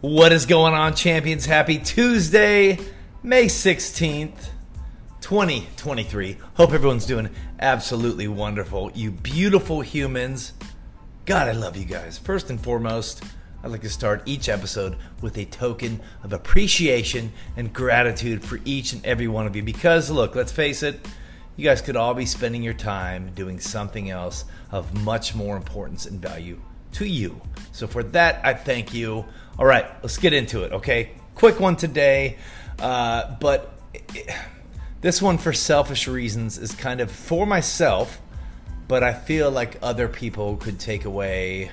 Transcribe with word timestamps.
What 0.00 0.32
is 0.32 0.46
going 0.46 0.72
on, 0.72 0.94
champions? 0.94 1.44
Happy 1.44 1.78
Tuesday, 1.78 2.78
May 3.22 3.44
16th, 3.44 4.48
2023. 5.20 6.38
Hope 6.54 6.72
everyone's 6.72 7.04
doing 7.04 7.28
absolutely 7.58 8.26
wonderful. 8.26 8.90
You 8.94 9.10
beautiful 9.10 9.82
humans. 9.82 10.54
God, 11.26 11.48
I 11.48 11.52
love 11.52 11.76
you 11.76 11.84
guys. 11.84 12.16
First 12.16 12.48
and 12.48 12.58
foremost, 12.58 13.22
I'd 13.62 13.72
like 13.72 13.82
to 13.82 13.90
start 13.90 14.22
each 14.24 14.48
episode 14.48 14.96
with 15.20 15.36
a 15.36 15.44
token 15.44 16.00
of 16.24 16.32
appreciation 16.32 17.30
and 17.58 17.70
gratitude 17.70 18.42
for 18.42 18.58
each 18.64 18.94
and 18.94 19.04
every 19.04 19.28
one 19.28 19.46
of 19.46 19.54
you. 19.54 19.62
Because, 19.62 20.10
look, 20.10 20.34
let's 20.34 20.50
face 20.50 20.82
it, 20.82 21.06
you 21.58 21.64
guys 21.66 21.82
could 21.82 21.96
all 21.96 22.14
be 22.14 22.24
spending 22.24 22.62
your 22.62 22.72
time 22.72 23.32
doing 23.34 23.60
something 23.60 24.08
else 24.08 24.46
of 24.70 25.04
much 25.04 25.34
more 25.34 25.58
importance 25.58 26.06
and 26.06 26.22
value 26.22 26.58
to 26.92 27.04
you. 27.04 27.38
So, 27.72 27.86
for 27.86 28.02
that, 28.02 28.40
I 28.42 28.54
thank 28.54 28.94
you. 28.94 29.26
All 29.58 29.66
right, 29.66 29.86
let's 30.02 30.16
get 30.18 30.32
into 30.32 30.62
it, 30.62 30.72
okay? 30.72 31.12
Quick 31.34 31.60
one 31.60 31.76
today, 31.76 32.38
uh, 32.78 33.36
but 33.40 33.74
it, 33.94 34.30
this 35.00 35.22
one, 35.22 35.38
for 35.38 35.52
selfish 35.52 36.08
reasons, 36.08 36.58
is 36.58 36.74
kind 36.74 37.00
of 37.00 37.10
for 37.10 37.46
myself, 37.46 38.20
but 38.88 39.02
I 39.02 39.12
feel 39.12 39.50
like 39.50 39.78
other 39.82 40.08
people 40.08 40.56
could 40.56 40.78
take 40.78 41.04
away 41.04 41.70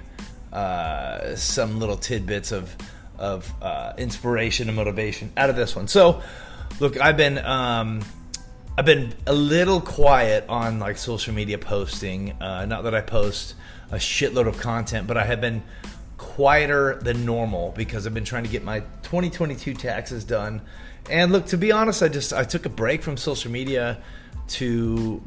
uh, 0.53 1.35
some 1.35 1.79
little 1.79 1.97
tidbits 1.97 2.51
of, 2.51 2.75
of 3.17 3.51
uh, 3.61 3.93
inspiration 3.97 4.69
and 4.69 4.75
motivation 4.75 5.31
out 5.35 5.49
of 5.49 5.55
this 5.55 5.75
one. 5.75 5.87
So, 5.87 6.21
look, 6.79 6.99
I've 6.99 7.17
been. 7.17 7.37
Um, 7.39 8.01
I've 8.79 8.85
been 8.85 9.15
a 9.25 9.33
little 9.33 9.81
quiet 9.81 10.45
on 10.47 10.77
like 10.77 10.99
social 10.99 11.33
media 11.33 11.57
posting. 11.57 12.39
Uh, 12.39 12.67
not 12.67 12.83
that 12.83 12.93
I 12.93 13.01
post 13.01 13.55
a 13.89 13.95
shitload 13.95 14.47
of 14.47 14.59
content, 14.59 15.07
but 15.07 15.17
I 15.17 15.25
have 15.25 15.41
been 15.41 15.63
quieter 16.17 16.95
than 17.01 17.25
normal 17.25 17.71
because 17.71 18.05
I've 18.05 18.13
been 18.13 18.25
trying 18.25 18.43
to 18.43 18.49
get 18.49 18.63
my 18.63 18.79
2022 19.03 19.73
taxes 19.75 20.23
done. 20.23 20.61
And 21.09 21.31
look, 21.31 21.47
to 21.47 21.57
be 21.57 21.71
honest, 21.71 22.03
I 22.03 22.09
just 22.09 22.33
I 22.33 22.43
took 22.43 22.65
a 22.65 22.69
break 22.69 23.01
from 23.01 23.17
social 23.17 23.51
media 23.51 24.01
to 24.49 25.21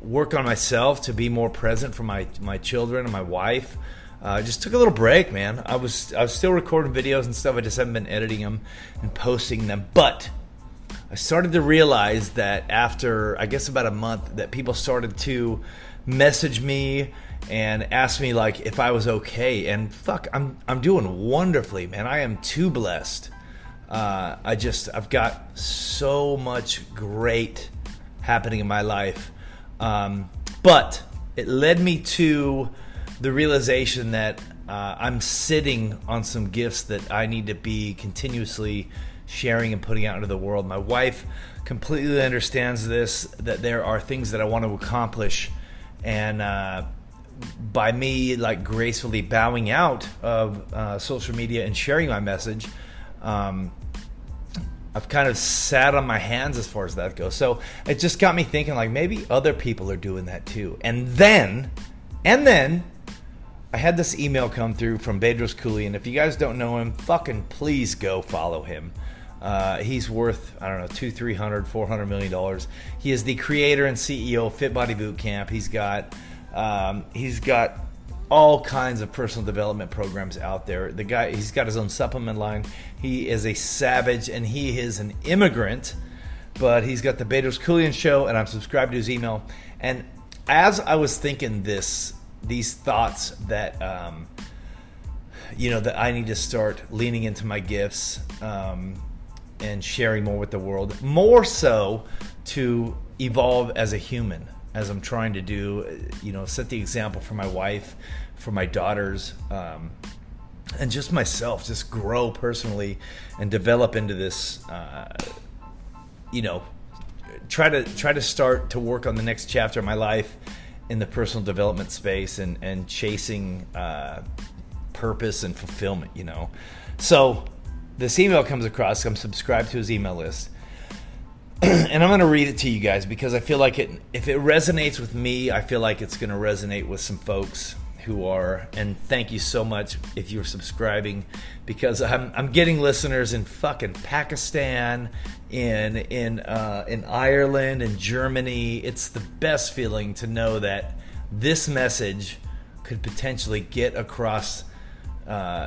work 0.00 0.34
on 0.34 0.44
myself, 0.44 1.02
to 1.02 1.12
be 1.12 1.28
more 1.28 1.50
present 1.50 1.94
for 1.94 2.02
my 2.02 2.26
my 2.40 2.58
children 2.58 3.04
and 3.04 3.12
my 3.12 3.22
wife. 3.22 3.76
Uh, 4.22 4.26
I 4.26 4.38
uh, 4.38 4.42
just 4.42 4.62
took 4.62 4.72
a 4.72 4.78
little 4.78 4.94
break, 4.94 5.32
man. 5.32 5.62
I 5.66 5.76
was 5.76 6.12
I 6.12 6.22
was 6.22 6.34
still 6.34 6.52
recording 6.52 6.92
videos 6.92 7.24
and 7.24 7.34
stuff. 7.34 7.56
I 7.56 7.60
just 7.60 7.76
haven't 7.76 7.92
been 7.94 8.06
editing 8.06 8.40
them 8.40 8.60
and 9.02 9.12
posting 9.14 9.66
them. 9.66 9.86
But 9.94 10.30
I 11.10 11.16
started 11.16 11.52
to 11.52 11.60
realize 11.60 12.30
that 12.30 12.70
after 12.70 13.38
I 13.40 13.46
guess 13.46 13.68
about 13.68 13.86
a 13.86 13.90
month 13.90 14.36
that 14.36 14.50
people 14.50 14.74
started 14.74 15.16
to 15.18 15.60
message 16.06 16.60
me 16.60 17.12
and 17.50 17.92
asked 17.92 18.20
me 18.20 18.32
like 18.32 18.60
if 18.60 18.80
I 18.80 18.90
was 18.90 19.06
okay. 19.06 19.66
And 19.66 19.92
fuck, 19.92 20.28
I'm 20.32 20.58
I'm 20.66 20.80
doing 20.80 21.28
wonderfully, 21.28 21.86
man. 21.86 22.06
I 22.06 22.18
am 22.20 22.38
too 22.38 22.70
blessed. 22.70 23.30
Uh, 23.88 24.36
I 24.44 24.56
just 24.56 24.88
I've 24.92 25.08
got 25.08 25.58
so 25.58 26.36
much 26.36 26.92
great 26.94 27.70
happening 28.20 28.60
in 28.60 28.66
my 28.66 28.82
life, 28.82 29.30
um, 29.78 30.28
but 30.62 31.02
it 31.36 31.46
led 31.46 31.78
me 31.78 32.00
to 32.00 32.68
the 33.20 33.32
realization 33.32 34.10
that 34.10 34.40
uh, 34.68 34.96
I'm 34.98 35.20
sitting 35.20 35.98
on 36.08 36.24
some 36.24 36.50
gifts 36.50 36.82
that 36.84 37.12
I 37.12 37.26
need 37.26 37.46
to 37.46 37.54
be 37.54 37.94
continuously 37.94 38.90
sharing 39.26 39.72
and 39.72 39.80
putting 39.80 40.06
out 40.06 40.16
into 40.16 40.26
the 40.26 40.36
world. 40.36 40.66
My 40.66 40.78
wife 40.78 41.24
completely 41.64 42.20
understands 42.20 42.86
this 42.86 43.22
that 43.38 43.62
there 43.62 43.84
are 43.84 44.00
things 44.00 44.32
that 44.32 44.40
I 44.40 44.44
want 44.44 44.64
to 44.64 44.74
accomplish, 44.74 45.50
and 46.02 46.42
uh, 46.42 46.84
by 47.72 47.92
me 47.92 48.36
like 48.36 48.64
gracefully 48.64 49.22
bowing 49.22 49.70
out 49.70 50.08
of 50.22 50.72
uh, 50.72 50.98
social 50.98 51.34
media 51.34 51.66
and 51.66 51.76
sharing 51.76 52.08
my 52.08 52.20
message, 52.20 52.66
um, 53.22 53.72
I've 54.94 55.08
kind 55.10 55.28
of 55.28 55.36
sat 55.36 55.94
on 55.94 56.06
my 56.06 56.18
hands 56.18 56.56
as 56.56 56.66
far 56.66 56.86
as 56.86 56.94
that 56.94 57.16
goes. 57.16 57.34
So 57.34 57.60
it 57.86 57.98
just 57.98 58.18
got 58.18 58.34
me 58.34 58.44
thinking 58.44 58.74
like 58.74 58.90
maybe 58.90 59.26
other 59.28 59.52
people 59.52 59.90
are 59.90 59.96
doing 59.96 60.24
that 60.26 60.46
too. 60.46 60.78
And 60.80 61.08
then, 61.08 61.70
and 62.24 62.46
then 62.46 62.82
I 63.74 63.76
had 63.76 63.98
this 63.98 64.18
email 64.18 64.48
come 64.48 64.72
through 64.72 64.98
from 64.98 65.20
Bedros 65.20 65.86
and 65.86 65.94
If 65.94 66.06
you 66.06 66.14
guys 66.14 66.36
don't 66.36 66.56
know 66.56 66.78
him, 66.78 66.92
fucking 66.92 67.44
please 67.50 67.94
go 67.94 68.22
follow 68.22 68.62
him. 68.62 68.92
Uh, 69.42 69.82
he's 69.82 70.08
worth 70.08 70.56
I 70.62 70.68
don't 70.68 70.80
know 70.80 70.86
two, 70.86 71.10
three 71.10 71.34
hundred, 71.34 71.68
four 71.68 71.86
hundred 71.86 72.06
million 72.06 72.32
dollars. 72.32 72.66
He 72.98 73.10
is 73.10 73.22
the 73.22 73.34
creator 73.34 73.84
and 73.84 73.96
CEO 73.96 74.46
of 74.46 74.54
Fit 74.54 74.72
Body 74.72 74.94
Boot 74.94 75.18
Camp. 75.18 75.50
He's 75.50 75.68
got 75.68 76.14
um, 76.56 77.04
he's 77.12 77.38
got 77.38 77.78
all 78.30 78.62
kinds 78.62 79.02
of 79.02 79.12
personal 79.12 79.44
development 79.44 79.90
programs 79.90 80.36
out 80.38 80.66
there. 80.66 80.90
The 80.90 81.04
guy, 81.04 81.30
he's 81.30 81.52
got 81.52 81.66
his 81.66 81.76
own 81.76 81.88
supplement 81.88 82.38
line. 82.38 82.64
He 83.00 83.28
is 83.28 83.46
a 83.46 83.54
savage 83.54 84.28
and 84.28 84.44
he 84.44 84.78
is 84.78 84.98
an 84.98 85.14
immigrant, 85.24 85.94
but 86.58 86.82
he's 86.82 87.02
got 87.02 87.18
the 87.18 87.24
Bedros 87.24 87.60
Keuilian 87.60 87.92
show, 87.92 88.26
and 88.26 88.36
I'm 88.36 88.46
subscribed 88.46 88.92
to 88.92 88.96
his 88.96 89.10
email. 89.10 89.44
And 89.78 90.04
as 90.48 90.80
I 90.80 90.96
was 90.96 91.18
thinking 91.18 91.62
this, 91.62 92.14
these 92.42 92.72
thoughts 92.72 93.30
that, 93.48 93.80
um, 93.82 94.26
you 95.56 95.70
know, 95.70 95.80
that 95.80 95.98
I 95.98 96.10
need 96.10 96.26
to 96.28 96.34
start 96.34 96.82
leaning 96.90 97.24
into 97.24 97.46
my 97.46 97.60
gifts 97.60 98.20
um, 98.40 98.94
and 99.60 99.84
sharing 99.84 100.24
more 100.24 100.38
with 100.38 100.50
the 100.50 100.58
world, 100.58 101.00
more 101.02 101.44
so 101.44 102.04
to 102.46 102.96
evolve 103.20 103.72
as 103.76 103.92
a 103.92 103.98
human 103.98 104.48
as 104.76 104.90
I'm 104.90 105.00
trying 105.00 105.32
to 105.32 105.40
do, 105.40 105.86
you 106.22 106.32
know, 106.32 106.44
set 106.44 106.68
the 106.68 106.76
example 106.76 107.22
for 107.22 107.32
my 107.32 107.46
wife, 107.46 107.96
for 108.34 108.50
my 108.50 108.66
daughters, 108.66 109.32
um, 109.50 109.90
and 110.78 110.90
just 110.90 111.12
myself, 111.12 111.66
just 111.66 111.90
grow 111.90 112.30
personally 112.30 112.98
and 113.40 113.50
develop 113.50 113.96
into 113.96 114.12
this, 114.12 114.62
uh, 114.68 115.16
you 116.30 116.42
know, 116.42 116.62
try 117.48 117.70
to 117.70 117.84
try 117.96 118.12
to 118.12 118.20
start 118.20 118.68
to 118.70 118.78
work 118.78 119.06
on 119.06 119.14
the 119.14 119.22
next 119.22 119.46
chapter 119.46 119.80
of 119.80 119.86
my 119.86 119.94
life 119.94 120.36
in 120.90 120.98
the 120.98 121.06
personal 121.06 121.42
development 121.42 121.90
space 121.90 122.38
and 122.38 122.58
and 122.60 122.86
chasing 122.86 123.66
uh, 123.74 124.22
purpose 124.92 125.42
and 125.42 125.56
fulfillment. 125.56 126.10
You 126.14 126.24
know, 126.24 126.50
so 126.98 127.46
this 127.96 128.18
email 128.18 128.44
comes 128.44 128.66
across. 128.66 129.06
I'm 129.06 129.16
subscribed 129.16 129.70
to 129.70 129.78
his 129.78 129.90
email 129.90 130.16
list 130.16 130.50
and 131.62 132.02
I'm 132.02 132.10
going 132.10 132.20
to 132.20 132.26
read 132.26 132.48
it 132.48 132.58
to 132.58 132.70
you 132.70 132.80
guys 132.80 133.06
because 133.06 133.32
I 133.32 133.40
feel 133.40 133.58
like 133.58 133.78
it 133.78 133.90
if 134.12 134.28
it 134.28 134.38
resonates 134.38 135.00
with 135.00 135.14
me, 135.14 135.50
I 135.50 135.62
feel 135.62 135.80
like 135.80 136.02
it's 136.02 136.16
going 136.16 136.30
to 136.30 136.36
resonate 136.36 136.86
with 136.86 137.00
some 137.00 137.18
folks 137.18 137.76
who 138.04 138.24
are 138.26 138.68
and 138.74 138.96
thank 139.04 139.32
you 139.32 139.38
so 139.40 139.64
much 139.64 139.98
if 140.14 140.30
you're 140.30 140.44
subscribing 140.44 141.24
because 141.64 142.02
I'm 142.02 142.30
I'm 142.36 142.52
getting 142.52 142.80
listeners 142.80 143.32
in 143.32 143.44
fucking 143.44 143.94
Pakistan, 143.94 145.08
in 145.50 145.96
in 145.96 146.40
uh, 146.40 146.84
in 146.86 147.04
Ireland 147.04 147.82
and 147.82 147.98
Germany. 147.98 148.78
It's 148.78 149.08
the 149.08 149.20
best 149.20 149.72
feeling 149.72 150.14
to 150.14 150.26
know 150.26 150.58
that 150.58 150.98
this 151.32 151.68
message 151.68 152.38
could 152.84 153.02
potentially 153.02 153.60
get 153.60 153.96
across 153.96 154.64
uh, 155.26 155.66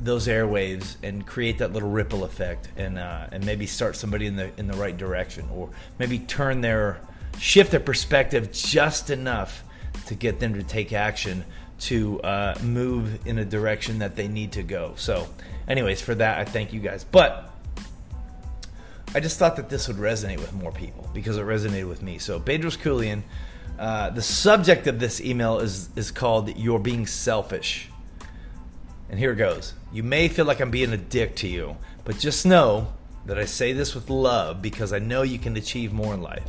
those 0.00 0.28
airwaves 0.28 0.96
and 1.02 1.26
create 1.26 1.58
that 1.58 1.72
little 1.72 1.90
ripple 1.90 2.24
effect 2.24 2.68
and 2.76 2.98
uh, 2.98 3.26
and 3.32 3.44
maybe 3.44 3.66
start 3.66 3.96
somebody 3.96 4.26
in 4.26 4.36
the 4.36 4.50
in 4.58 4.68
the 4.68 4.76
right 4.76 4.96
direction 4.96 5.48
or 5.52 5.70
maybe 5.98 6.18
turn 6.18 6.60
their 6.60 7.00
shift 7.38 7.70
their 7.70 7.80
perspective 7.80 8.52
just 8.52 9.10
enough 9.10 9.64
to 10.06 10.14
get 10.14 10.40
them 10.40 10.54
to 10.54 10.62
take 10.62 10.92
action 10.92 11.44
to 11.78 12.20
uh, 12.22 12.58
move 12.62 13.26
in 13.26 13.38
a 13.38 13.44
direction 13.44 14.00
that 14.00 14.16
they 14.16 14.28
need 14.28 14.52
to 14.52 14.62
go. 14.62 14.94
So, 14.96 15.28
anyways, 15.66 16.00
for 16.00 16.14
that 16.14 16.38
I 16.38 16.44
thank 16.44 16.72
you 16.72 16.80
guys. 16.80 17.04
But 17.04 17.50
I 19.14 19.20
just 19.20 19.38
thought 19.38 19.56
that 19.56 19.68
this 19.68 19.88
would 19.88 19.96
resonate 19.96 20.38
with 20.38 20.52
more 20.52 20.72
people 20.72 21.08
because 21.14 21.38
it 21.38 21.42
resonated 21.42 21.88
with 21.88 22.02
me. 22.02 22.18
So, 22.18 22.38
Bedros 22.38 22.78
Keuilian, 22.78 23.22
uh, 23.78 24.10
the 24.10 24.22
subject 24.22 24.86
of 24.86 25.00
this 25.00 25.20
email 25.20 25.58
is 25.58 25.88
is 25.96 26.10
called 26.10 26.56
"You're 26.56 26.80
Being 26.80 27.06
Selfish." 27.06 27.90
And 29.10 29.18
here 29.18 29.32
it 29.32 29.36
goes. 29.36 29.74
You 29.92 30.02
may 30.02 30.28
feel 30.28 30.44
like 30.44 30.60
I'm 30.60 30.70
being 30.70 30.92
a 30.92 30.98
dick 30.98 31.36
to 31.36 31.48
you, 31.48 31.76
but 32.04 32.18
just 32.18 32.44
know 32.44 32.92
that 33.26 33.38
I 33.38 33.44
say 33.44 33.72
this 33.72 33.94
with 33.94 34.10
love 34.10 34.62
because 34.62 34.92
I 34.92 34.98
know 34.98 35.22
you 35.22 35.38
can 35.38 35.56
achieve 35.56 35.92
more 35.92 36.14
in 36.14 36.22
life. 36.22 36.48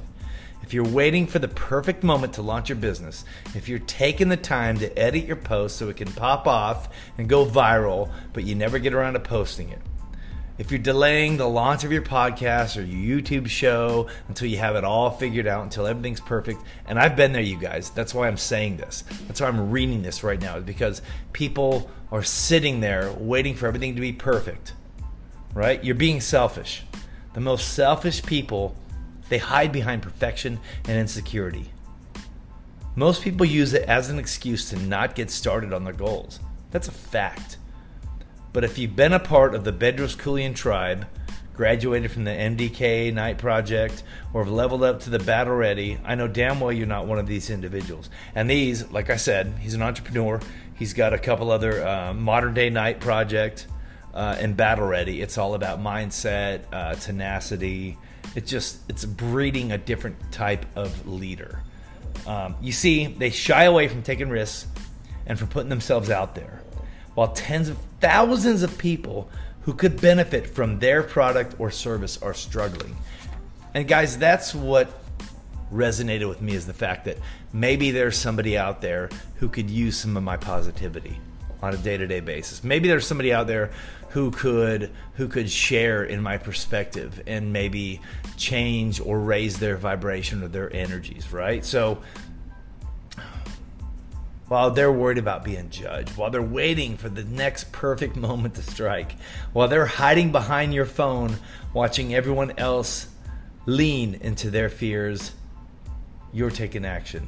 If 0.61 0.73
you're 0.73 0.85
waiting 0.85 1.25
for 1.25 1.39
the 1.39 1.47
perfect 1.47 2.03
moment 2.03 2.33
to 2.33 2.41
launch 2.41 2.69
your 2.69 2.75
business, 2.75 3.25
if 3.55 3.67
you're 3.67 3.79
taking 3.79 4.29
the 4.29 4.37
time 4.37 4.77
to 4.79 4.99
edit 4.99 5.25
your 5.25 5.35
post 5.35 5.77
so 5.77 5.89
it 5.89 5.97
can 5.97 6.11
pop 6.11 6.47
off 6.47 6.89
and 7.17 7.27
go 7.27 7.45
viral, 7.45 8.11
but 8.33 8.43
you 8.43 8.55
never 8.55 8.77
get 8.77 8.93
around 8.93 9.13
to 9.13 9.19
posting 9.19 9.69
it, 9.69 9.81
if 10.59 10.71
you're 10.71 10.77
delaying 10.77 11.37
the 11.37 11.47
launch 11.47 11.85
of 11.85 11.91
your 11.91 12.01
podcast 12.01 12.77
or 12.77 12.81
your 12.81 13.21
YouTube 13.21 13.47
show 13.47 14.09
until 14.27 14.49
you 14.49 14.57
have 14.57 14.75
it 14.75 14.83
all 14.83 15.09
figured 15.09 15.47
out, 15.47 15.63
until 15.63 15.87
everything's 15.87 16.19
perfect, 16.19 16.61
and 16.85 16.99
I've 16.99 17.15
been 17.15 17.31
there, 17.31 17.41
you 17.41 17.57
guys. 17.57 17.89
That's 17.91 18.13
why 18.13 18.27
I'm 18.27 18.37
saying 18.37 18.75
this. 18.75 19.05
That's 19.25 19.39
why 19.39 19.47
I'm 19.47 19.71
reading 19.71 20.01
this 20.03 20.21
right 20.21 20.39
now, 20.39 20.57
is 20.57 20.65
because 20.65 21.01
people 21.31 21.89
are 22.11 22.23
sitting 22.23 22.81
there 22.81 23.09
waiting 23.13 23.55
for 23.55 23.67
everything 23.67 23.95
to 23.95 24.01
be 24.01 24.11
perfect, 24.11 24.73
right? 25.53 25.81
You're 25.81 25.95
being 25.95 26.19
selfish. 26.19 26.83
The 27.33 27.39
most 27.39 27.73
selfish 27.73 28.21
people, 28.21 28.75
they 29.29 29.37
hide 29.37 29.71
behind 29.71 30.01
perfection 30.01 30.59
and 30.83 30.97
insecurity. 30.97 31.71
Most 32.95 33.21
people 33.21 33.45
use 33.45 33.73
it 33.73 33.83
as 33.83 34.09
an 34.09 34.19
excuse 34.19 34.69
to 34.71 34.75
not 34.75 35.15
get 35.15 35.31
started 35.31 35.71
on 35.71 35.85
their 35.85 35.93
goals. 35.93 36.41
That's 36.71 36.89
a 36.89 36.91
fact. 36.91 37.57
But 38.51 38.63
if 38.63 38.77
you've 38.77 38.95
been 38.95 39.13
a 39.13 39.19
part 39.19 39.53
of 39.53 39.63
the 39.63 39.73
Bedros 39.73 40.17
Keuilian 40.17 40.55
tribe, 40.55 41.07
graduated 41.53 42.09
from 42.11 42.23
the 42.23 42.31
MDK 42.31 43.13
Knight 43.13 43.37
Project, 43.37 44.03
or 44.33 44.43
have 44.43 44.51
leveled 44.51 44.83
up 44.83 45.01
to 45.01 45.09
the 45.09 45.19
Battle 45.19 45.55
Ready, 45.55 45.99
I 46.05 46.15
know 46.15 46.27
damn 46.27 46.59
well 46.59 46.71
you're 46.71 46.87
not 46.87 47.05
one 47.05 47.19
of 47.19 47.27
these 47.27 47.49
individuals. 47.49 48.09
And 48.33 48.49
these, 48.49 48.89
like 48.91 49.09
I 49.09 49.17
said, 49.17 49.53
he's 49.59 49.73
an 49.73 49.81
entrepreneur. 49.81 50.39
He's 50.75 50.93
got 50.93 51.13
a 51.13 51.17
couple 51.17 51.51
other 51.51 51.85
uh, 51.85 52.13
modern 52.13 52.53
day 52.53 52.69
Knight 52.69 53.01
project 53.01 53.67
uh, 54.13 54.37
and 54.39 54.55
Battle 54.55 54.87
Ready. 54.87 55.21
It's 55.21 55.37
all 55.37 55.53
about 55.53 55.79
mindset, 55.79 56.61
uh, 56.71 56.95
tenacity. 56.95 57.97
It's 58.35 58.49
just 58.49 58.79
it's 58.89 59.05
breeding 59.05 59.71
a 59.71 59.77
different 59.77 60.31
type 60.31 60.65
of 60.75 61.07
leader. 61.07 61.61
Um, 62.25 62.55
you 62.61 62.71
see, 62.71 63.07
they 63.07 63.29
shy 63.29 63.63
away 63.63 63.87
from 63.87 64.03
taking 64.03 64.29
risks 64.29 64.67
and 65.25 65.37
from 65.37 65.47
putting 65.47 65.69
themselves 65.69 66.09
out 66.09 66.35
there, 66.35 66.61
while 67.19 67.33
tens 67.33 67.67
of 67.67 67.77
thousands 67.99 68.63
of 68.63 68.77
people 68.77 69.29
who 69.63 69.73
could 69.73 69.99
benefit 69.99 70.47
from 70.47 70.79
their 70.79 71.03
product 71.03 71.53
or 71.59 71.69
service 71.69 72.17
are 72.21 72.33
struggling. 72.33 72.95
And 73.73 73.89
guys, 73.89 74.17
that's 74.17 74.55
what 74.55 75.03
resonated 75.69 76.29
with 76.29 76.41
me 76.41 76.53
is 76.53 76.65
the 76.65 76.73
fact 76.73 77.03
that 77.03 77.17
maybe 77.51 77.91
there's 77.91 78.17
somebody 78.17 78.57
out 78.57 78.79
there 78.79 79.09
who 79.35 79.49
could 79.49 79.69
use 79.69 79.97
some 79.97 80.15
of 80.15 80.23
my 80.23 80.37
positivity 80.37 81.19
on 81.61 81.73
a 81.73 81.77
day-to-day 81.77 82.21
basis. 82.21 82.63
Maybe 82.63 82.87
there's 82.87 83.05
somebody 83.05 83.33
out 83.33 83.47
there 83.47 83.71
who 84.11 84.31
could 84.31 84.89
who 85.15 85.27
could 85.27 85.51
share 85.51 86.05
in 86.05 86.21
my 86.21 86.37
perspective 86.37 87.21
and 87.27 87.51
maybe 87.51 87.99
change 88.37 89.01
or 89.01 89.19
raise 89.19 89.59
their 89.59 89.75
vibration 89.75 90.41
or 90.41 90.47
their 90.47 90.73
energies, 90.73 91.33
right? 91.33 91.65
So 91.65 92.01
while 94.49 94.71
they're 94.71 94.91
worried 94.91 95.19
about 95.19 95.43
being 95.43 95.69
judged, 95.69 96.17
while 96.17 96.29
they're 96.29 96.41
waiting 96.41 96.97
for 96.97 97.07
the 97.07 97.23
next 97.23 97.71
perfect 97.71 98.15
moment 98.27 98.55
to 98.55 98.61
strike, 98.61 99.15
while 99.53 99.67
they're 99.67 99.85
hiding 99.85 100.31
behind 100.31 100.73
your 100.73 100.85
phone 100.85 101.37
watching 101.73 102.13
everyone 102.13 102.51
else 102.57 103.07
lean 103.65 104.15
into 104.15 104.49
their 104.49 104.69
fears, 104.69 105.33
you're 106.33 106.49
taking 106.49 106.83
action. 106.83 107.27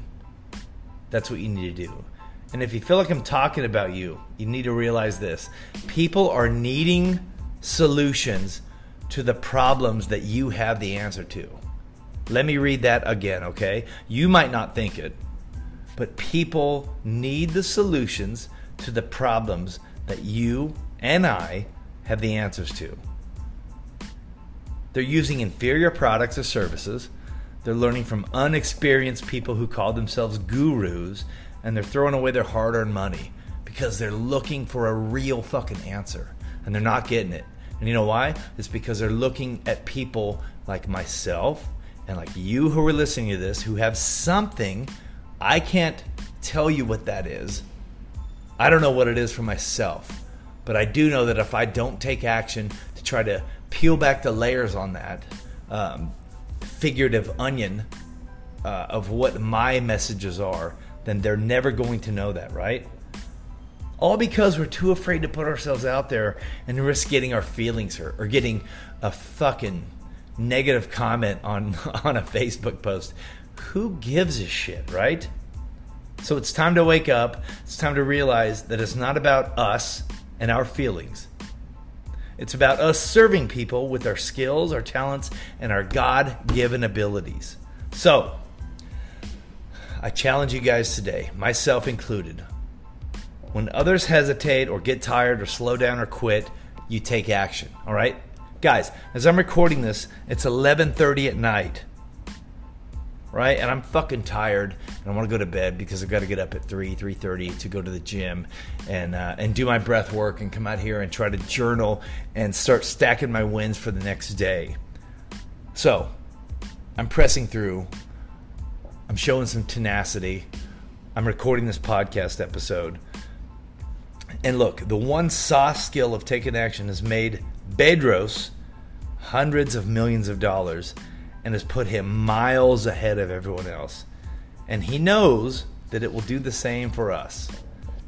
That's 1.12 1.30
what 1.30 1.40
you 1.40 1.50
need 1.50 1.76
to 1.76 1.88
do. 1.88 2.06
And 2.54 2.62
if 2.62 2.74
you 2.74 2.82
feel 2.82 2.98
like 2.98 3.10
I'm 3.10 3.24
talking 3.24 3.66
about 3.66 3.94
you, 3.94 4.20
you 4.38 4.46
need 4.46 4.64
to 4.64 4.74
realize 4.74 5.20
this 5.20 5.50
people 5.88 6.30
are 6.30 6.50
needing 6.50 7.20
solutions 7.62 8.62
to 9.10 9.24
the 9.24 9.34
problems 9.34 10.08
that 10.08 10.24
you 10.24 10.50
have 10.50 10.80
the 10.80 10.98
answer 10.98 11.24
to. 11.24 11.50
Let 12.30 12.46
me 12.46 12.58
read 12.58 12.82
that 12.82 13.04
again, 13.06 13.44
okay? 13.44 13.86
You 14.08 14.28
might 14.28 14.52
not 14.52 14.74
think 14.74 14.98
it, 14.98 15.16
but 15.96 16.16
people 16.18 16.96
need 17.04 17.52
the 17.52 17.64
solutions 17.64 18.50
to 18.78 18.92
the 18.92 19.02
problems 19.02 19.80
that 20.08 20.24
you 20.24 20.74
and 21.00 21.26
I 21.26 21.68
have 22.04 22.22
the 22.22 22.36
answers 22.36 22.72
to. 22.74 22.98
They're 24.94 25.04
using 25.04 25.40
inferior 25.40 25.92
products 25.92 26.38
or 26.38 26.44
services. 26.44 27.10
They're 27.64 27.74
learning 27.74 28.06
from 28.06 28.26
unexperienced 28.34 29.28
people 29.28 29.56
who 29.56 29.68
call 29.68 29.94
themselves 29.94 30.38
gurus 30.38 31.24
and 31.64 31.76
they're 31.76 31.84
throwing 31.84 32.14
away 32.14 32.32
their 32.32 32.44
hard 32.44 32.76
earned 32.76 32.94
money 32.94 33.32
because 33.64 34.00
they're 34.00 34.12
looking 34.12 34.66
for 34.66 34.88
a 34.88 34.94
real 34.94 35.42
fucking 35.42 35.82
answer 35.88 36.36
and 36.66 36.74
they're 36.74 36.82
not 36.82 37.08
getting 37.08 37.32
it. 37.32 37.46
And 37.80 37.88
you 37.88 37.94
know 37.94 38.06
why? 38.06 38.36
It's 38.58 38.68
because 38.68 39.00
they're 39.00 39.10
looking 39.10 39.62
at 39.66 39.86
people 39.86 40.44
like 40.68 40.88
myself 40.88 41.68
and 42.08 42.18
like 42.18 42.30
you 42.36 42.70
who 42.70 42.86
are 42.86 42.94
listening 42.94 43.30
to 43.30 43.38
this 43.38 43.62
who 43.62 43.76
have 43.76 43.98
something. 43.98 44.90
I 45.42 45.60
can't 45.60 46.02
tell 46.42 46.70
you 46.70 46.86
what 46.86 47.06
that 47.06 47.28
is. 47.28 47.64
I 48.60 48.70
don't 48.70 48.82
know 48.82 48.92
what 48.92 49.08
it 49.08 49.18
is 49.18 49.32
for 49.32 49.42
myself. 49.42 50.22
But 50.66 50.78
I 50.78 50.86
do 50.86 51.10
know 51.10 51.26
that 51.26 51.38
if 51.38 51.54
I 51.54 51.66
don't 51.66 52.00
take 52.00 52.24
action 52.24 52.70
to 52.96 53.04
try 53.04 53.24
to 53.24 53.44
peel 53.70 53.98
back 53.98 54.22
the 54.22 54.32
layers 54.32 54.76
on 54.76 54.94
that 54.94 55.24
um, 55.70 56.14
figurative 56.62 57.40
onion 57.40 57.86
uh, 58.64 58.86
of 58.90 59.10
what 59.10 59.42
my 59.42 59.80
messages 59.80 60.40
are, 60.40 60.76
then 61.06 61.22
they're 61.22 61.38
never 61.38 61.72
going 61.72 62.00
to 62.02 62.12
know 62.12 62.32
that, 62.34 62.54
right? 62.54 62.88
All 63.98 64.18
because 64.18 64.60
we're 64.60 64.66
too 64.66 64.92
afraid 64.92 65.24
to 65.24 65.30
put 65.30 65.48
ourselves 65.48 65.86
out 65.86 66.10
there 66.10 66.38
and 66.68 66.80
risk 66.80 67.10
getting 67.10 67.34
our 67.34 67.42
feelings 67.42 67.98
hurt 67.98 68.16
or 68.20 68.28
getting 68.28 68.64
a 69.02 69.12
fucking 69.12 69.86
negative 70.38 70.90
comment 70.92 71.40
on 71.44 71.76
on 72.04 72.18
a 72.18 72.22
Facebook 72.22 72.82
post. 72.82 73.14
Who 73.60 73.98
gives 73.98 74.40
a 74.40 74.48
shit, 74.48 74.92
right? 74.92 75.28
So 76.24 76.38
it's 76.38 76.54
time 76.54 76.76
to 76.76 76.84
wake 76.84 77.10
up. 77.10 77.44
It's 77.64 77.78
time 77.78 77.96
to 77.96 78.04
realize 78.04 78.64
that 78.64 78.80
it's 78.80 78.96
not 78.96 79.18
about 79.18 79.58
us 79.58 80.04
and 80.40 80.52
our 80.52 80.66
feelings. 80.66 81.28
It's 82.38 82.54
about 82.54 82.80
us 82.80 83.00
serving 83.00 83.50
people 83.50 83.88
with 83.88 84.08
our 84.08 84.18
skills, 84.18 84.74
our 84.74 84.82
talents, 84.82 85.30
and 85.60 85.72
our 85.72 85.84
God 85.84 86.36
given 86.48 86.84
abilities. 86.84 87.58
So, 87.92 88.36
I 90.02 90.10
challenge 90.10 90.52
you 90.52 90.60
guys 90.60 90.96
today, 90.96 91.30
myself 91.36 91.88
included. 91.88 92.44
When 93.54 93.70
others 93.70 94.06
hesitate 94.06 94.70
or 94.70 94.80
get 94.80 95.04
tired 95.04 95.42
or 95.42 95.46
slow 95.46 95.78
down 95.78 96.00
or 96.00 96.08
quit, 96.08 96.50
you 96.88 97.00
take 97.00 97.30
action, 97.30 97.70
all 97.86 97.94
right? 97.94 98.16
Guys, 98.62 98.92
as 99.14 99.28
I'm 99.28 99.38
recording 99.38 99.82
this, 99.82 100.08
it's 100.28 100.46
11:30 100.46 101.28
at 101.28 101.36
night. 101.36 101.84
Right? 103.32 103.60
And 103.60 103.72
I'm 103.72 103.82
fucking 103.82 104.24
tired 104.24 104.76
and 104.88 105.08
I 105.12 105.16
want 105.16 105.30
to 105.30 105.34
go 105.34 105.38
to 105.38 105.46
bed 105.46 105.78
because 105.78 106.04
I've 106.04 106.10
got 106.10 106.20
to 106.20 106.26
get 106.26 106.38
up 106.38 106.54
at 106.54 106.66
3, 106.66 106.96
3:30 106.96 107.58
to 107.60 107.70
go 107.70 107.82
to 107.82 107.90
the 107.90 108.00
gym 108.02 108.46
and 108.90 109.16
uh, 109.16 109.36
and 109.38 109.56
do 109.56 109.66
my 109.66 109.78
breath 109.78 110.12
work 110.12 110.42
and 110.42 110.52
come 110.52 110.68
out 110.68 110.80
here 110.80 111.02
and 111.02 111.10
try 111.10 111.30
to 111.30 111.38
journal 111.38 112.02
and 112.36 112.54
start 112.54 112.84
stacking 112.84 113.32
my 113.32 113.44
wins 113.44 113.78
for 113.78 113.92
the 113.92 114.04
next 114.04 114.34
day. 114.34 114.76
So, 115.74 116.10
I'm 116.98 117.08
pressing 117.08 117.48
through 117.48 117.88
I'm 119.12 119.18
showing 119.18 119.46
some 119.46 119.66
tenacity. 119.66 120.46
I'm 121.18 121.28
recording 121.28 121.66
this 121.66 121.78
podcast 121.78 122.40
episode. 122.40 122.98
And 124.42 124.58
look, 124.58 124.88
the 124.88 124.96
one 124.96 125.30
soft 125.30 125.82
skill 125.82 126.16
of 126.16 126.24
taking 126.24 126.56
action 126.56 126.88
has 126.88 127.04
made 127.04 127.44
Bedros 127.70 128.52
hundreds 129.20 129.76
of 129.76 129.86
millions 129.86 130.30
of 130.30 130.40
dollars 130.40 130.96
and 131.44 131.54
has 131.54 131.64
put 131.64 131.88
him 131.88 132.26
miles 132.26 132.86
ahead 132.86 133.18
of 133.18 133.32
everyone 133.32 133.68
else. 133.68 134.06
And 134.68 134.84
he 134.84 134.98
knows 134.98 135.66
that 135.90 136.04
it 136.04 136.14
will 136.14 136.22
do 136.22 136.40
the 136.40 136.52
same 136.52 136.90
for 136.92 137.12
us. 137.12 137.50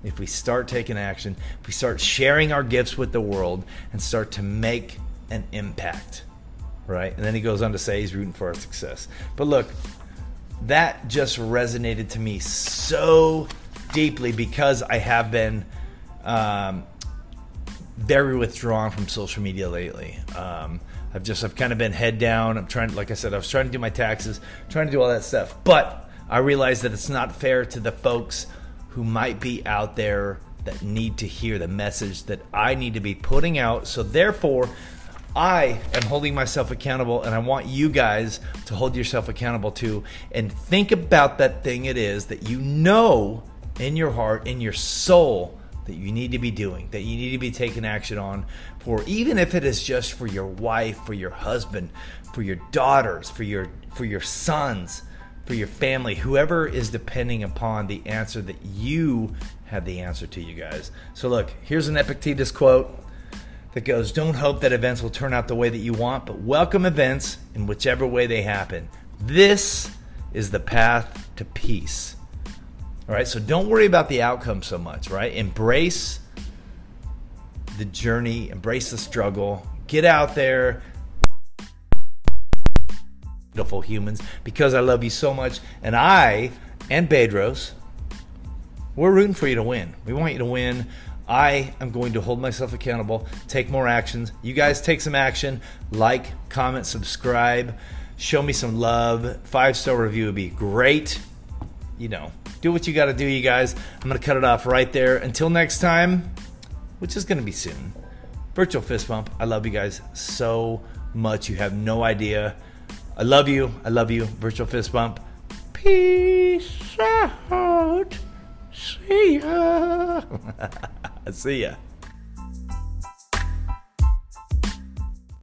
If 0.03 0.19
we 0.19 0.25
start 0.25 0.67
taking 0.67 0.97
action, 0.97 1.35
if 1.61 1.67
we 1.67 1.73
start 1.73 1.99
sharing 1.99 2.51
our 2.51 2.63
gifts 2.63 2.97
with 2.97 3.11
the 3.11 3.21
world 3.21 3.63
and 3.91 4.01
start 4.01 4.31
to 4.31 4.43
make 4.43 4.99
an 5.29 5.45
impact, 5.51 6.23
right? 6.87 7.15
And 7.15 7.23
then 7.23 7.33
he 7.33 7.41
goes 7.41 7.61
on 7.61 7.71
to 7.71 7.77
say 7.77 8.01
he's 8.01 8.13
rooting 8.13 8.33
for 8.33 8.47
our 8.47 8.53
success. 8.53 9.07
But 9.35 9.47
look, 9.47 9.67
that 10.63 11.07
just 11.07 11.39
resonated 11.39 12.09
to 12.09 12.19
me 12.19 12.39
so 12.39 13.47
deeply 13.93 14.31
because 14.31 14.83
I 14.83 14.97
have 14.97 15.31
been 15.31 15.65
um, 16.23 16.83
very 17.97 18.37
withdrawn 18.37 18.91
from 18.91 19.07
social 19.07 19.43
media 19.43 19.69
lately. 19.69 20.19
Um, 20.35 20.81
I've 21.13 21.23
just 21.23 21.43
I've 21.43 21.55
kind 21.55 21.71
of 21.71 21.77
been 21.77 21.91
head 21.91 22.17
down. 22.17 22.57
I'm 22.57 22.67
trying, 22.67 22.93
like 22.95 23.11
I 23.11 23.13
said, 23.13 23.33
I 23.33 23.37
was 23.37 23.49
trying 23.49 23.65
to 23.65 23.71
do 23.71 23.79
my 23.79 23.89
taxes, 23.89 24.39
trying 24.69 24.87
to 24.87 24.91
do 24.91 25.01
all 25.01 25.09
that 25.09 25.23
stuff, 25.23 25.55
but 25.63 26.09
I 26.29 26.39
realize 26.39 26.81
that 26.81 26.93
it's 26.93 27.09
not 27.09 27.35
fair 27.35 27.65
to 27.65 27.79
the 27.79 27.91
folks 27.91 28.47
who 28.89 29.03
might 29.03 29.39
be 29.39 29.65
out 29.65 29.95
there 29.95 30.39
that 30.65 30.81
need 30.81 31.17
to 31.17 31.27
hear 31.27 31.59
the 31.59 31.67
message 31.67 32.23
that 32.23 32.41
I 32.53 32.75
need 32.75 32.93
to 32.93 32.99
be 32.99 33.15
putting 33.15 33.57
out. 33.57 33.87
So 33.87 34.01
therefore, 34.01 34.69
I 35.35 35.79
am 35.93 36.03
holding 36.03 36.33
myself 36.33 36.71
accountable, 36.71 37.23
and 37.23 37.33
I 37.33 37.39
want 37.39 37.65
you 37.65 37.89
guys 37.89 38.39
to 38.65 38.75
hold 38.75 38.95
yourself 38.95 39.29
accountable 39.29 39.71
too. 39.71 40.03
And 40.31 40.51
think 40.51 40.91
about 40.91 41.39
that 41.39 41.63
thing 41.63 41.85
it 41.85 41.97
is 41.97 42.27
that 42.27 42.49
you 42.49 42.59
know 42.59 43.43
in 43.79 43.95
your 43.95 44.11
heart, 44.11 44.47
in 44.47 44.61
your 44.61 44.73
soul, 44.73 45.59
that 45.85 45.95
you 45.95 46.11
need 46.11 46.31
to 46.31 46.39
be 46.39 46.51
doing, 46.51 46.89
that 46.91 47.01
you 47.01 47.17
need 47.17 47.31
to 47.31 47.37
be 47.37 47.51
taking 47.51 47.85
action 47.85 48.17
on 48.17 48.45
for, 48.79 49.03
even 49.03 49.37
if 49.37 49.55
it 49.55 49.63
is 49.63 49.83
just 49.83 50.13
for 50.13 50.27
your 50.27 50.45
wife, 50.45 50.97
for 51.05 51.13
your 51.13 51.29
husband, 51.29 51.89
for 52.33 52.41
your 52.41 52.57
daughters, 52.71 53.29
for 53.29 53.43
your 53.43 53.69
for 53.93 54.05
your 54.05 54.21
sons, 54.21 55.03
for 55.45 55.53
your 55.53 55.67
family, 55.67 56.15
whoever 56.15 56.65
is 56.65 56.89
depending 56.89 57.43
upon 57.43 57.87
the 57.87 58.01
answer 58.05 58.41
that 58.41 58.63
you 58.63 59.35
have 59.65 59.85
the 59.85 59.99
answer 59.99 60.27
to, 60.27 60.41
you 60.41 60.55
guys. 60.55 60.91
So 61.13 61.27
look, 61.27 61.53
here's 61.61 61.87
an 61.87 61.97
Epictetus 61.97 62.51
quote 62.51 63.03
that 63.73 63.81
goes 63.81 64.11
Don't 64.11 64.35
hope 64.35 64.61
that 64.61 64.71
events 64.71 65.01
will 65.01 65.09
turn 65.09 65.33
out 65.33 65.47
the 65.47 65.55
way 65.55 65.69
that 65.69 65.77
you 65.77 65.93
want, 65.93 66.25
but 66.25 66.39
welcome 66.39 66.85
events 66.85 67.37
in 67.53 67.67
whichever 67.67 68.05
way 68.05 68.27
they 68.27 68.41
happen. 68.41 68.89
This 69.19 69.89
is 70.33 70.51
the 70.51 70.59
path 70.59 71.29
to 71.35 71.45
peace. 71.45 72.15
All 73.07 73.13
right, 73.13 73.27
so 73.27 73.37
don't 73.37 73.67
worry 73.67 73.85
about 73.85 74.07
the 74.07 74.21
outcome 74.21 74.63
so 74.63 74.77
much, 74.77 75.09
right? 75.09 75.33
Embrace 75.33 76.21
the 77.77 77.83
journey, 77.83 78.49
embrace 78.49 78.91
the 78.91 78.97
struggle, 78.97 79.67
get 79.87 80.05
out 80.05 80.35
there. 80.35 80.81
Beautiful 83.51 83.81
humans, 83.81 84.21
because 84.45 84.73
I 84.73 84.79
love 84.79 85.03
you 85.03 85.09
so 85.09 85.33
much. 85.33 85.59
And 85.81 85.97
I 85.97 86.51
and 86.89 87.09
Bedros, 87.09 87.71
we're 88.95 89.11
rooting 89.11 89.33
for 89.33 89.47
you 89.47 89.55
to 89.55 89.63
win. 89.63 89.93
We 90.05 90.13
want 90.13 90.31
you 90.31 90.39
to 90.39 90.45
win. 90.45 90.87
I 91.27 91.73
am 91.81 91.91
going 91.91 92.13
to 92.13 92.21
hold 92.21 92.39
myself 92.39 92.71
accountable, 92.71 93.27
take 93.49 93.69
more 93.69 93.85
actions. 93.85 94.31
You 94.41 94.53
guys 94.53 94.79
take 94.79 95.01
some 95.01 95.13
action, 95.13 95.59
like, 95.91 96.31
comment, 96.47 96.85
subscribe, 96.85 97.77
show 98.15 98.41
me 98.41 98.53
some 98.53 98.79
love. 98.79 99.41
Five 99.43 99.75
star 99.75 99.97
review 99.97 100.27
would 100.27 100.35
be 100.35 100.47
great. 100.47 101.19
You 101.97 102.09
know, 102.09 102.31
do 102.61 102.71
what 102.71 102.87
you 102.87 102.93
got 102.93 103.05
to 103.05 103.13
do, 103.13 103.25
you 103.25 103.41
guys. 103.41 103.75
I'm 104.01 104.09
going 104.09 104.19
to 104.19 104.25
cut 104.25 104.37
it 104.37 104.43
off 104.43 104.65
right 104.65 104.91
there. 104.91 105.17
Until 105.17 105.49
next 105.49 105.79
time, 105.79 106.31
which 106.99 107.15
is 107.15 107.25
going 107.25 107.37
to 107.37 107.43
be 107.43 107.51
soon. 107.51 107.93
Virtual 108.55 108.81
fist 108.81 109.07
bump. 109.07 109.29
I 109.39 109.45
love 109.45 109.65
you 109.65 109.71
guys 109.71 110.01
so 110.13 110.81
much. 111.13 111.49
You 111.49 111.55
have 111.57 111.73
no 111.73 112.03
idea. 112.03 112.55
I 113.17 113.23
love 113.23 113.47
you. 113.47 113.73
I 113.83 113.89
love 113.89 114.11
you. 114.11 114.25
Virtual 114.25 114.67
fist 114.67 114.91
bump. 114.91 115.19
Peace 115.73 116.97
out. 116.99 118.17
See 118.71 119.39
ya. 119.39 120.21
See 121.31 121.61
ya. 121.61 121.75